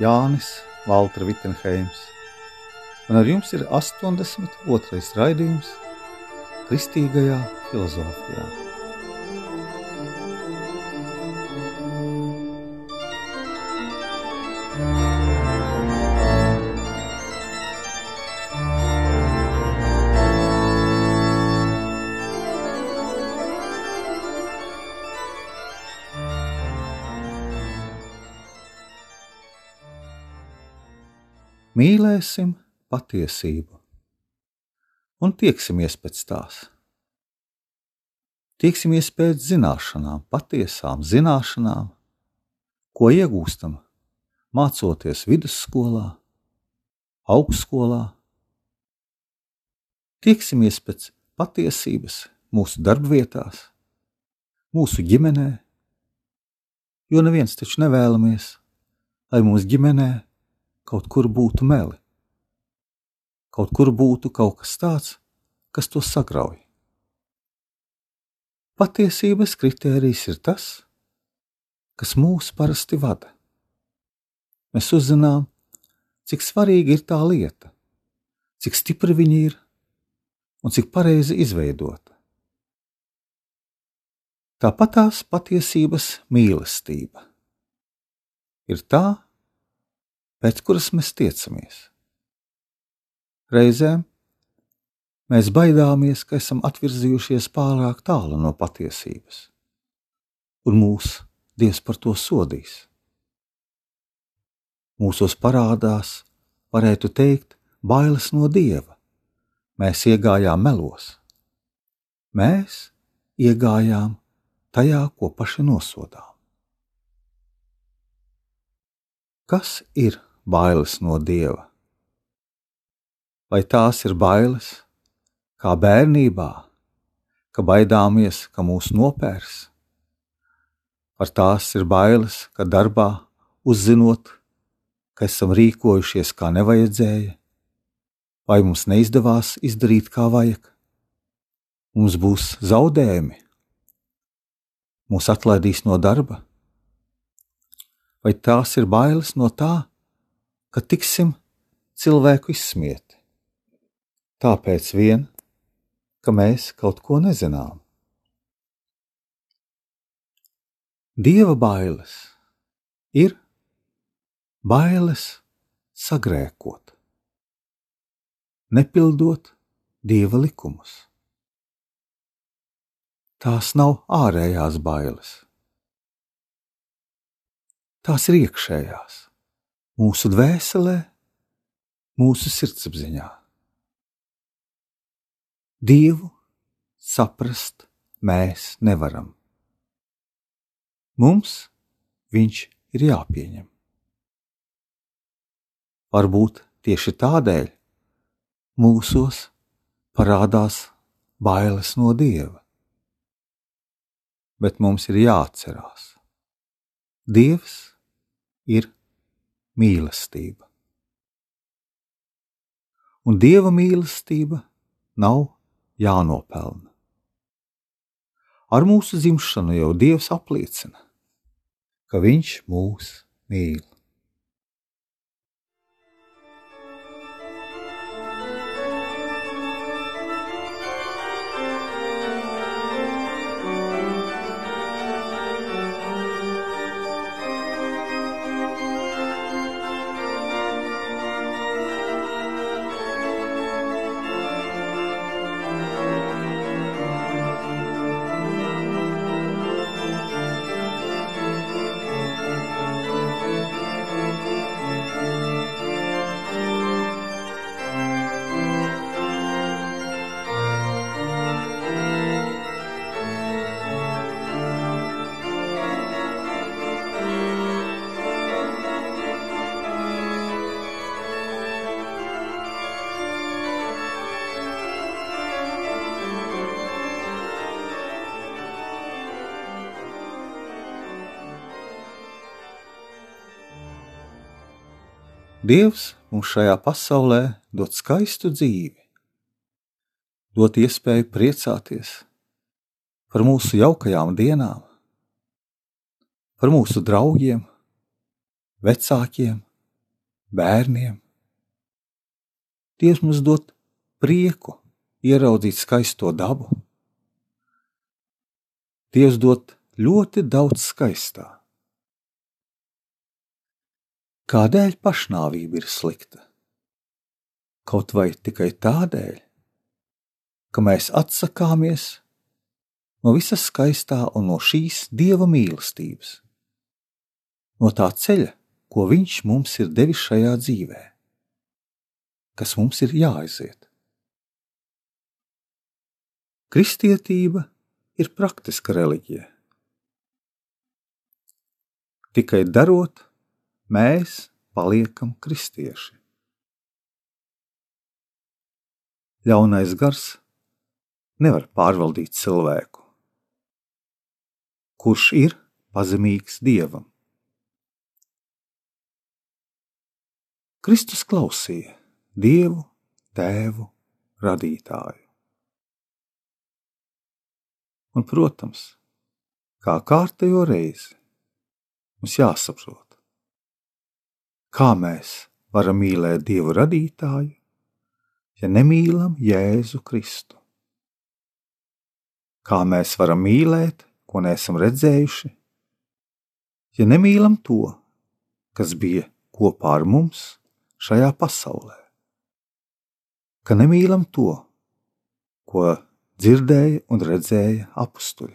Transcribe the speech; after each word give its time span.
Jānis 0.00 0.46
Valtra 0.88 1.26
Vitsenheims, 1.28 1.98
un 3.12 3.20
ar 3.20 3.28
jums 3.28 3.52
ir 3.52 3.66
82. 3.68 5.02
raidījums 5.20 5.74
Kristīgajā 6.70 7.36
filozofijā. 7.68 8.69
Mīlēsim 31.80 32.50
patiesību 32.92 33.78
un 35.24 35.32
tieksimies 35.32 35.94
pēc 35.96 36.18
tās. 36.28 36.58
Tieksimies 38.60 39.08
pēc 39.16 39.40
zināšanām, 39.40 40.26
patiesām 40.28 41.00
zināšanām, 41.06 41.88
ko 42.92 43.08
iegūstam 43.16 43.78
mācoties 44.52 45.24
vidusskolā, 45.30 46.18
augstskolā. 47.30 48.10
Tieksimies 50.20 50.82
pēc 50.84 51.10
patiesības 51.40 52.26
mūsu 52.52 52.84
darbvietās, 52.84 53.70
mūsu 54.76 55.06
ģimenē, 55.06 55.50
jo 57.08 57.24
neviens 57.24 57.56
taču 57.56 57.80
nevēlamies, 57.86 58.58
lai 59.32 59.46
mūsu 59.46 59.70
ģimenē 59.70 60.10
kaut 60.90 61.06
kur 61.06 61.28
būtu 61.30 61.66
meli. 61.66 61.94
Kaut 63.54 63.70
kur 63.74 63.92
būtu 63.94 64.32
kaut 64.34 64.58
kas 64.58 64.74
tāds, 64.78 65.10
kas 65.70 65.86
to 65.90 66.02
sagrauj. 66.02 66.58
Patiesības 68.80 69.54
kritērijs 69.60 70.24
ir 70.32 70.40
tas, 70.42 70.66
kas 72.00 72.16
mūs 72.18 72.50
parasti 72.56 72.98
vada. 72.98 73.30
Mēs 74.74 74.90
uzzinām, 74.96 75.46
cik 76.26 76.42
svarīga 76.42 76.96
ir 76.96 77.02
tā 77.06 77.18
lieta, 77.22 77.70
cik 78.62 78.78
stipra 78.78 79.14
viņa 79.14 79.40
ir 79.50 79.58
un 80.64 80.74
cik 80.74 80.90
pareizi 80.94 81.38
izveidota. 81.42 82.14
Tāpat 84.60 84.96
tās 84.96 85.22
patiesības 85.24 86.12
mīlestība 86.32 87.26
ir 88.70 88.82
tā, 88.86 89.20
pēc 90.40 90.60
kuras 90.64 90.90
mēs 90.96 91.12
tiecamies. 91.16 91.86
Reizēm 93.52 94.04
mēs 95.30 95.50
baidāmies, 95.54 96.24
ka 96.24 96.38
esam 96.40 96.62
atvirzījušies 96.66 97.50
pārāk 97.54 98.02
tālu 98.06 98.38
no 98.40 98.52
patiesības, 98.56 99.48
un 100.66 100.80
mūs 100.84 101.18
Dievs 101.60 101.82
par 101.84 101.98
to 102.00 102.14
sodīs. 102.16 102.86
Mūsos 105.00 105.34
parādās, 105.36 106.22
varētu 106.72 107.10
teikt, 107.12 107.58
bailes 107.84 108.30
no 108.32 108.48
Dieva. 108.48 108.96
Mēs 109.80 110.06
iegājām 110.08 110.62
melos. 110.64 111.18
Mēs 112.32 112.78
iegājām 113.36 114.16
tajā, 114.72 115.02
ko 115.16 115.32
paši 115.36 115.66
nosodām. 115.68 116.32
Kas 119.50 119.80
ir 119.98 120.20
bailes 120.44 121.00
no 121.00 121.18
dieva. 121.18 121.66
Vai 123.50 123.62
tās 123.66 124.04
ir 124.06 124.14
bailes, 124.14 124.80
kā 125.58 125.74
bērnībā, 125.74 126.50
ka 127.50 127.64
baidāmies, 127.66 128.46
ka 128.54 128.62
mūs 128.62 128.92
nopērs? 128.94 129.66
Vai 131.18 131.26
tās 131.34 131.66
ir 131.76 131.84
bailes, 131.84 132.46
ka 132.54 132.64
darbā 132.64 133.26
uzzinot, 133.66 134.30
ka 135.18 135.26
esam 135.26 135.52
rīkojušies 135.52 136.32
kā 136.32 136.48
nevajadzēja, 136.54 137.34
vai 138.48 138.62
mums 138.64 138.86
neizdevās 138.88 139.58
izdarīt 139.66 140.08
kā 140.14 140.30
vajag? 140.32 140.62
Mums 141.98 142.14
būs 142.22 142.54
zaudējumi, 142.62 143.34
mūs 145.10 145.26
atlaidīs 145.28 145.82
no 145.84 145.98
darba, 145.98 146.44
vai 148.22 148.32
tās 148.32 148.76
ir 148.78 148.86
bailes 148.86 149.34
no 149.34 149.50
tā, 149.50 149.89
ka 150.70 150.80
tiksim 150.80 151.34
cilvēku 151.98 152.54
izsmieti. 152.54 153.18
Tāpēc 154.40 154.92
vien, 154.96 155.26
ka 156.24 156.32
mēs 156.32 156.70
kaut 156.78 157.02
ko 157.04 157.18
nezinām. 157.20 157.80
Dieva 161.20 161.56
bailes 161.58 162.14
ir 163.12 163.34
bailes 164.64 165.42
sagrēkot, 165.92 166.94
nepildot 168.72 169.52
dieva 170.00 170.40
likumus. 170.40 170.94
Tās 173.40 173.74
nav 173.76 173.98
ārējās 174.08 174.78
bailes, 174.84 175.34
tās 178.04 178.28
ir 178.32 178.40
iekšējās 178.46 179.26
mūsu 180.00 180.30
dvēselē, 180.32 180.96
mūsu 182.20 182.48
sirdsapziņā. 182.52 183.26
Dievu 185.80 186.30
saprast 186.96 187.84
mēs 188.24 188.74
nevaram. 188.84 189.34
Mums 191.20 191.68
viņš 192.32 192.60
ir 192.96 193.04
jāpieņem. 193.10 193.66
Varbūt 196.16 196.62
tieši 196.86 197.12
tādēļ 197.20 197.68
mūsos 198.80 199.42
parādās 200.16 200.86
bailes 201.40 201.92
no 202.00 202.14
Dieva. 202.16 202.62
Bet 204.60 204.80
mums 204.80 205.08
ir 205.12 205.20
jāatcerās, 205.22 206.14
Dievs 207.24 207.76
ir 208.68 208.88
mīlestība. 209.80 210.66
Un 213.28 213.40
dieva 213.40 213.72
mīlestība 213.74 214.62
nav 215.20 215.46
jānopelna. 216.00 216.88
Ar 218.70 218.86
mūsu 218.86 219.18
dzimšanu 219.18 219.74
jau 219.74 219.90
Dievs 219.98 220.30
apliecina, 220.30 221.00
ka 222.06 222.22
Viņš 222.22 222.52
mūs 222.70 223.08
mīl. 223.50 223.89
Dievs 285.60 286.14
mums 286.32 286.48
šajā 286.54 286.72
pasaulē 286.80 287.40
dod 287.76 287.92
skaistu 287.92 288.48
dzīvi, 288.48 288.96
dot 290.56 290.78
iespēju 290.80 291.26
priecāties 291.28 292.12
par 293.28 293.44
mūsu 293.44 293.76
jaukajām 293.76 294.32
dienām, 294.38 294.80
par 296.56 296.72
mūsu 296.72 297.04
draugiem, 297.04 297.60
vecākiem, 298.80 299.60
bērniem. 300.48 301.20
Dievs 302.96 303.20
mums 303.20 303.44
dod 303.44 303.68
prieku 304.16 304.78
ieraudzīt 305.20 305.76
skaisto 305.76 306.32
dabu. 306.32 306.72
Dievs 309.12 309.36
dod 309.36 309.76
ļoti 310.00 310.48
daudz 310.48 310.88
skaistā. 310.88 311.59
Kādēļ 314.50 314.96
pašnāvība 314.98 315.78
ir 315.78 315.84
slikta? 315.86 316.40
Kaut 317.86 318.10
vai 318.18 318.32
tikai 318.34 318.72
tādēļ, 318.82 319.36
ka 320.74 320.82
mēs 320.82 321.06
atsakāmies 321.14 322.06
no 323.22 323.36
visas 323.36 323.68
skaistā 323.70 324.24
un 324.34 324.48
no 324.50 324.56
šīs 324.58 325.04
dieva 325.14 325.46
mīlestības, 325.46 326.32
no 327.78 327.92
tā 327.94 328.10
ceļa, 328.24 328.50
ko 328.90 329.06
viņš 329.12 329.38
mums 329.46 329.76
ir 329.84 329.94
devis 329.94 330.24
šajā 330.26 330.56
dzīvē, 330.64 331.04
kas 332.58 332.74
mums 332.80 333.06
ir 333.06 333.14
jāaiziet. 333.22 333.86
Kristietība 336.74 337.68
ir 338.18 338.34
praktiska 338.34 338.98
reliģija. 338.98 339.46
Tikai 342.34 342.66
darot, 342.66 343.29
mēs 343.92 344.48
paliekam 344.76 345.34
kristieši. 345.42 346.16
Ļaunais 349.48 349.94
gars 349.96 350.24
nevar 351.40 351.64
pārvaldīt 351.76 352.36
cilvēku, 352.36 353.02
kurš 355.00 355.30
ir 355.40 355.56
pazemīgs 355.96 356.60
dievam. 356.64 357.06
Kristus 360.84 361.24
klausīja 361.28 361.96
Dievu, 362.40 362.84
Tēvu, 363.36 363.84
radītāju. 364.40 365.26
Un, 368.16 368.24
protams, 368.26 368.84
kā 369.84 369.98
kārtējo 370.06 370.64
reizi, 370.68 371.14
mums 372.20 372.36
jāsaprot, 372.40 373.09
Kā 374.70 374.92
mēs 374.94 375.48
varam 375.74 375.98
mīlēt 375.98 376.44
Dievu 376.46 376.70
radītāju, 376.76 377.56
ja 378.62 378.68
nemīlam 378.70 379.34
Jēzu 379.42 379.98
Kristu? 380.06 380.54
Kā 382.62 382.84
mēs 382.86 383.16
varam 383.18 383.42
mīlēt, 383.42 384.04
ko 384.30 384.44
neesam 384.46 384.78
redzējuši, 384.78 385.50
ja 387.00 387.08
nemīlam 387.10 387.58
to, 387.66 387.96
kas 388.78 388.94
bija 388.94 389.26
kopā 389.50 389.96
ar 389.98 390.06
mums 390.06 390.60
šajā 391.02 391.32
pasaulē? 391.34 391.98
Ka 393.66 393.74
nemīlam 393.74 394.22
to, 394.30 394.54
ko 395.66 395.96
dzirdēja 396.38 397.02
un 397.10 397.26
redzēja 397.26 397.90
apstuļi. 397.98 398.54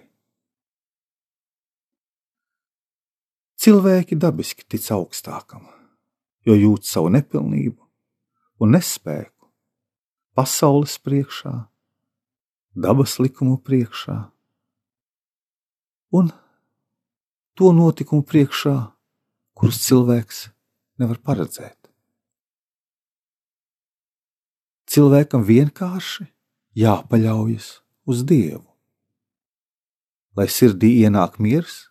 Cilvēki 3.59 4.15
dabiski 4.15 4.63
tic 4.69 4.85
augstākam, 4.95 5.75
jo 6.45 6.56
jūt 6.56 6.86
savu 6.88 7.09
nepilnību 7.13 7.81
un 8.62 8.75
nespēku 8.75 9.50
pasaules 10.36 10.97
priekšā, 11.01 11.53
dabas 12.75 13.18
likumu 13.24 13.57
priekšā 13.63 14.18
un 16.15 16.31
to 17.56 17.71
notikumu 17.75 18.24
priekšā, 18.27 18.75
kurus 19.56 19.80
cilvēks 19.88 20.45
nevar 21.00 21.19
paredzēt. 21.24 21.77
Cilvēkam 24.91 25.44
vienkārši 25.48 26.27
jāpaļaujas 26.77 27.69
uz 28.12 28.24
Dievu, 28.27 28.68
lai 30.36 30.48
sirdī 30.51 30.91
ienāk 31.03 31.39
miers, 31.39 31.88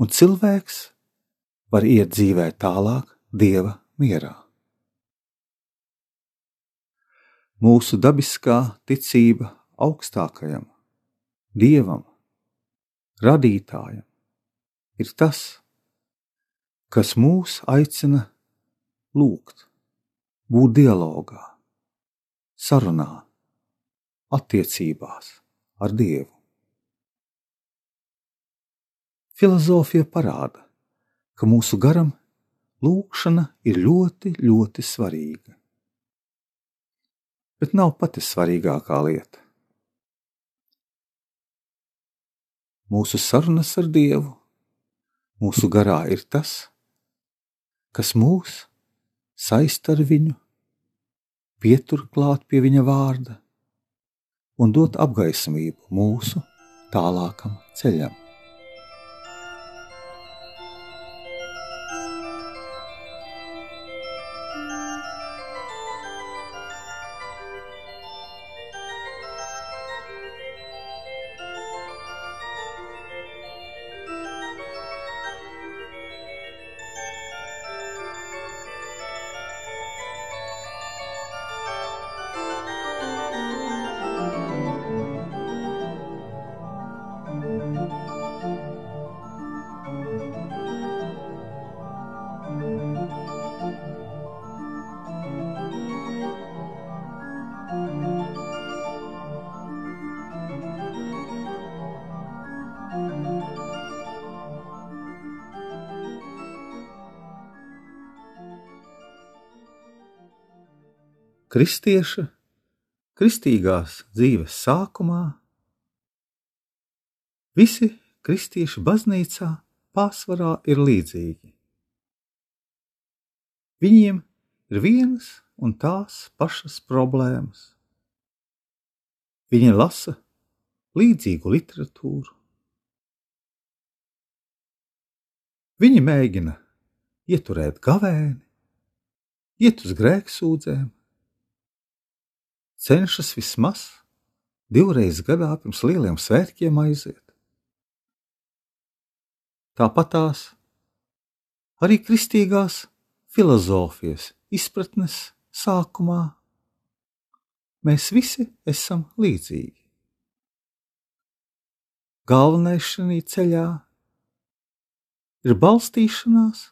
un 0.00 0.12
cilvēks 0.12 0.92
var 1.72 1.86
iet 1.88 2.12
dzīvē 2.12 2.50
tālāk 2.60 3.08
dieva 3.32 3.78
mierā. 4.00 4.34
Mūsu 7.62 7.96
dabiskā 8.02 8.58
ticība 8.90 9.52
augstākajam, 9.80 10.66
dievam, 11.54 12.02
radītājam, 13.22 14.04
ir 14.98 15.12
tas, 15.16 15.62
kas 16.92 17.14
mūs 17.16 17.60
aicina 17.70 18.26
lūgt, 19.16 19.68
būt 20.52 20.74
dialogā, 20.80 21.40
sarunā, 22.58 23.22
attiecībās 24.32 25.38
ar 25.82 25.94
Dievu. 25.96 26.30
Filozofija 29.38 30.06
parāda, 30.06 30.66
ka 31.42 31.48
mūsu 31.50 31.74
garam 31.82 32.12
lūkšana 32.86 33.42
ir 33.66 33.80
ļoti, 33.82 34.36
ļoti 34.38 34.82
svarīga. 34.86 35.56
Bet 37.58 37.74
nav 37.74 37.96
pati 37.98 38.22
svarīgākā 38.22 39.00
lieta. 39.02 39.42
Mūsu 42.94 43.18
sarunas 43.18 43.74
ar 43.82 43.90
Dievu, 43.90 44.36
mūsu 45.42 45.66
garā 45.66 46.04
ir 46.14 46.22
tas, 46.30 46.70
kas 47.90 48.14
mūs 48.14 48.68
saista 49.34 49.96
ar 49.96 50.06
Viņu, 50.06 50.38
pietur 51.58 52.06
klāt 52.06 52.46
pie 52.46 52.62
Viņa 52.62 52.86
vārda 52.86 53.40
un 54.62 54.70
dot 54.70 54.94
apgaismību 54.94 55.90
mūsu 55.90 56.46
tālākam 56.94 57.58
ceļam. 57.74 58.21
Kristieša, 111.52 112.30
kristīgās 113.18 113.98
dzīves 114.16 114.54
sākumā, 114.64 115.34
visi 117.58 117.90
kristieši 118.24 118.80
baznīcā 118.86 119.48
pārsvarā 119.92 120.54
ir 120.64 120.80
līdzīgi. 120.80 121.50
Viņiem 123.84 124.22
ir 124.72 124.80
vienas 124.80 125.28
un 125.60 125.74
tās 125.76 126.30
pašas 126.40 126.78
problēmas. 126.88 127.72
Viņi 129.52 129.74
lasa 129.76 130.16
līdzīgu 130.96 131.52
literatūru. 131.52 132.32
Viņi 135.82 136.00
mēģina 136.08 136.56
ieturēt 137.28 137.82
gavēni, 137.84 138.40
iet 139.60 139.84
uz 139.84 139.92
grēksūdzēm, 139.98 140.88
cenšas 142.82 143.32
vismaz 143.36 143.84
divreiz 144.72 145.20
gadā 145.22 145.52
pirms 145.60 145.82
lieliem 145.86 146.18
svētkiem 146.18 146.80
aiziet. 146.82 147.22
Tāpat 149.78 150.10
tās 150.12 150.40
arī 151.82 152.00
kristīgās 152.02 152.86
filozofijas 153.32 154.32
izpratnes 154.52 155.32
sākumā 155.54 156.34
mēs 157.86 158.10
visi 158.12 158.50
esam 158.68 159.06
līdzīgi. 159.20 159.78
Galvenais 162.28 162.84
šajā 162.86 163.22
ceļā 163.32 163.66
ir 165.48 165.58
balstīšanās 165.58 166.68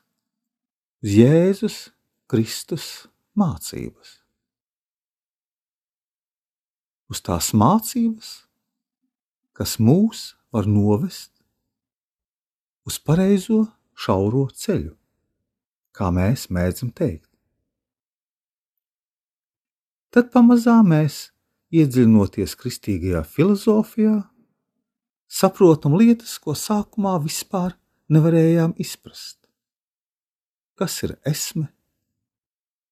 uz 1.03 1.17
Jēzus 1.17 1.79
Kristus 2.31 3.09
mācības. 3.35 4.20
Uz 7.11 7.19
tās 7.27 7.51
mācības, 7.59 8.31
kas 9.57 9.77
mūs 9.83 10.31
var 10.55 10.69
novest 10.71 11.33
uz 12.87 12.99
pareizo 13.03 13.65
šauro 13.99 14.47
ceļu, 14.63 14.95
kā 15.95 16.09
mēs 16.15 16.49
mēdzam 16.55 16.93
teikt. 16.97 17.29
Tad 20.11 20.33
pamazām 20.35 20.89
mēs, 20.91 21.29
iedziļinoties 21.71 22.57
kristīgajā 22.59 23.21
filozofijā, 23.31 24.17
saprotam 25.31 25.95
lietas, 26.01 26.35
ko 26.43 26.57
sākumā 26.59 27.15
vispār 27.23 27.77
nevarējām 28.11 28.75
izprast. 28.83 29.39
Kas 30.75 30.97
ir 31.07 31.15
esme, 31.29 31.69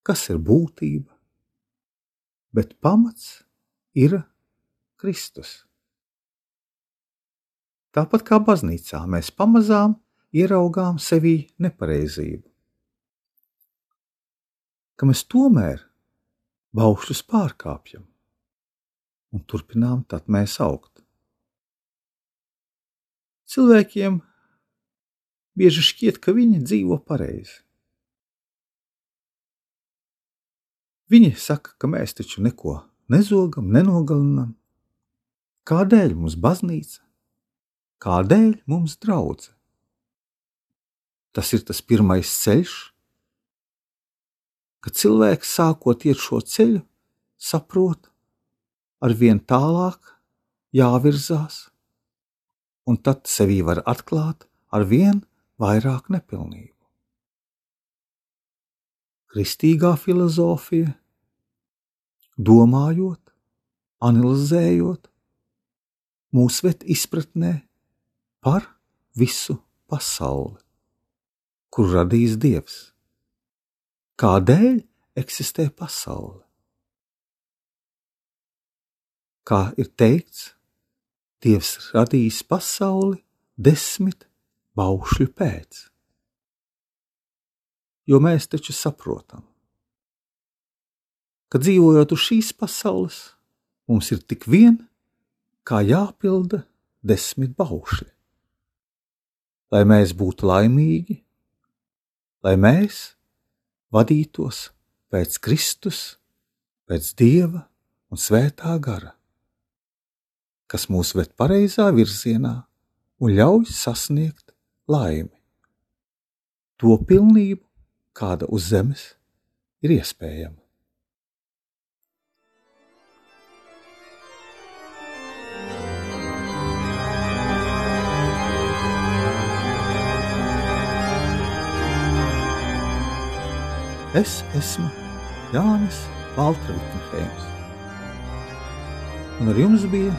kas 0.05 0.29
ir 0.31 0.39
būtība, 0.39 1.11
bet 2.55 2.77
pamats 2.79 3.41
ir 3.97 4.19
Kristus. 4.99 5.63
Tāpat 7.95 8.25
kā 8.27 8.37
baznīcā, 8.43 9.01
mēs 9.09 9.31
pamazām 9.33 9.95
ieraugām 10.35 10.99
sevī 11.01 11.49
nepareizību. 11.57 12.45
Ka 14.99 15.07
mēs 15.09 15.23
tomēr 15.31 15.81
baušļus 16.75 17.23
pārkāpjam 17.31 18.05
un 19.33 19.45
turpinām 19.45 20.03
tad 20.09 20.27
mēs 20.29 20.57
augt. 20.61 21.01
Cilvēkiem 23.49 24.19
bieži 25.57 25.85
šķiet, 25.85 26.19
ka 26.21 26.35
viņi 26.37 26.61
dzīvo 26.65 26.99
pareizi. 27.05 27.63
Viņi 31.09 31.33
saka, 31.41 31.73
ka 31.81 31.89
mēs 31.89 32.13
taču 32.19 32.43
neko 32.45 32.75
nezogam, 33.13 33.69
nenogalinam. 33.73 34.55
Kādēļ 35.69 36.15
mums 36.17 36.37
baznīca? 36.39 37.01
Kādēļ 38.01 38.61
mums 38.69 38.95
draudzē? 39.03 39.53
Tas 41.35 41.51
ir 41.53 41.65
tas 41.67 41.81
pirmais 41.85 42.29
ceļš, 42.41 42.75
kad 44.81 44.95
cilvēks 44.97 45.51
sākot 45.59 46.05
iet 46.07 46.21
šo 46.21 46.39
ceļu, 46.41 46.81
saprot, 47.37 48.09
ar 49.03 49.13
vien 49.15 49.39
tālāk 49.39 50.15
jāvirzās, 50.75 51.67
un 52.89 52.97
tad 52.97 53.27
sevī 53.29 53.61
var 53.65 53.83
atklāt 53.85 54.47
ar 54.73 54.85
vien 54.89 55.21
vairāk 55.61 56.09
nepilnību. 56.13 56.75
Kristīgā 59.29 59.93
filozofija, 60.01 60.95
domājot, 62.39 63.21
analizējot, 63.99 65.09
mūs 66.35 66.61
ved 66.63 66.85
izpratnē 66.87 67.59
par 68.39 68.67
visu 69.19 69.57
pasauli, 69.89 70.59
kur 71.73 71.91
radījis 71.97 72.37
Dievs. 72.39 72.77
Kādēļ 74.19 74.79
eksistē 75.19 75.69
pasaule? 75.75 76.43
Kā 79.47 79.69
ir 79.81 79.89
teikts, 79.97 80.53
Dievs 81.43 81.91
radījis 81.95 82.41
pasauli 82.47 83.21
desmit 83.55 84.27
baušļu 84.79 85.29
pēc. 85.35 85.85
Jo 88.09 88.19
mēs 88.23 88.47
taču 88.51 88.73
saprotam, 88.75 89.43
ka 91.49 91.61
dzīvojot 91.61 92.13
uz 92.13 92.27
šīs 92.27 92.53
pasaules, 92.57 93.19
mums 93.89 94.11
ir 94.13 94.21
tik 94.21 94.45
vien, 94.49 94.77
kā 95.65 95.81
jāpilda 95.85 96.63
desmit 97.05 97.57
baušļi 97.57 98.09
lai 99.73 99.85
mēs 99.85 100.13
būtu 100.17 100.49
laimīgi, 100.49 101.19
lai 102.45 102.55
mēs 102.57 102.99
vadītos 103.93 104.69
pēc 105.13 105.37
Kristus, 105.43 106.01
pēc 106.89 107.13
Dieva 107.17 107.65
un 108.09 108.21
Svētā 108.21 108.75
gara, 108.81 109.13
kas 110.69 110.87
mūs 110.89 111.13
ved 111.17 111.33
pareizā 111.37 111.89
virzienā 111.93 112.55
un 113.21 113.35
ļauj 113.37 113.69
sasniegt 113.73 114.53
laimi, 114.89 115.35
to 116.79 116.97
pilnību, 117.05 117.65
kāda 118.17 118.49
uz 118.49 118.71
zemes 118.71 119.05
ir 119.85 119.93
iespējama. 119.99 120.57
Es 134.13 134.39
esmu 134.57 134.87
Jānis 135.53 135.99
Valtra 136.33 136.73
Vitsenheims. 136.73 137.43
Un 139.39 139.51
ar 139.51 139.59
jums 139.61 139.85
bija 139.91 140.15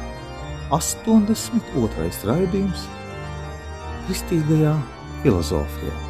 82. 0.70 2.12
raidījums 2.30 2.84
Kristīgajā 4.06 4.76
filozofijā. 5.24 6.09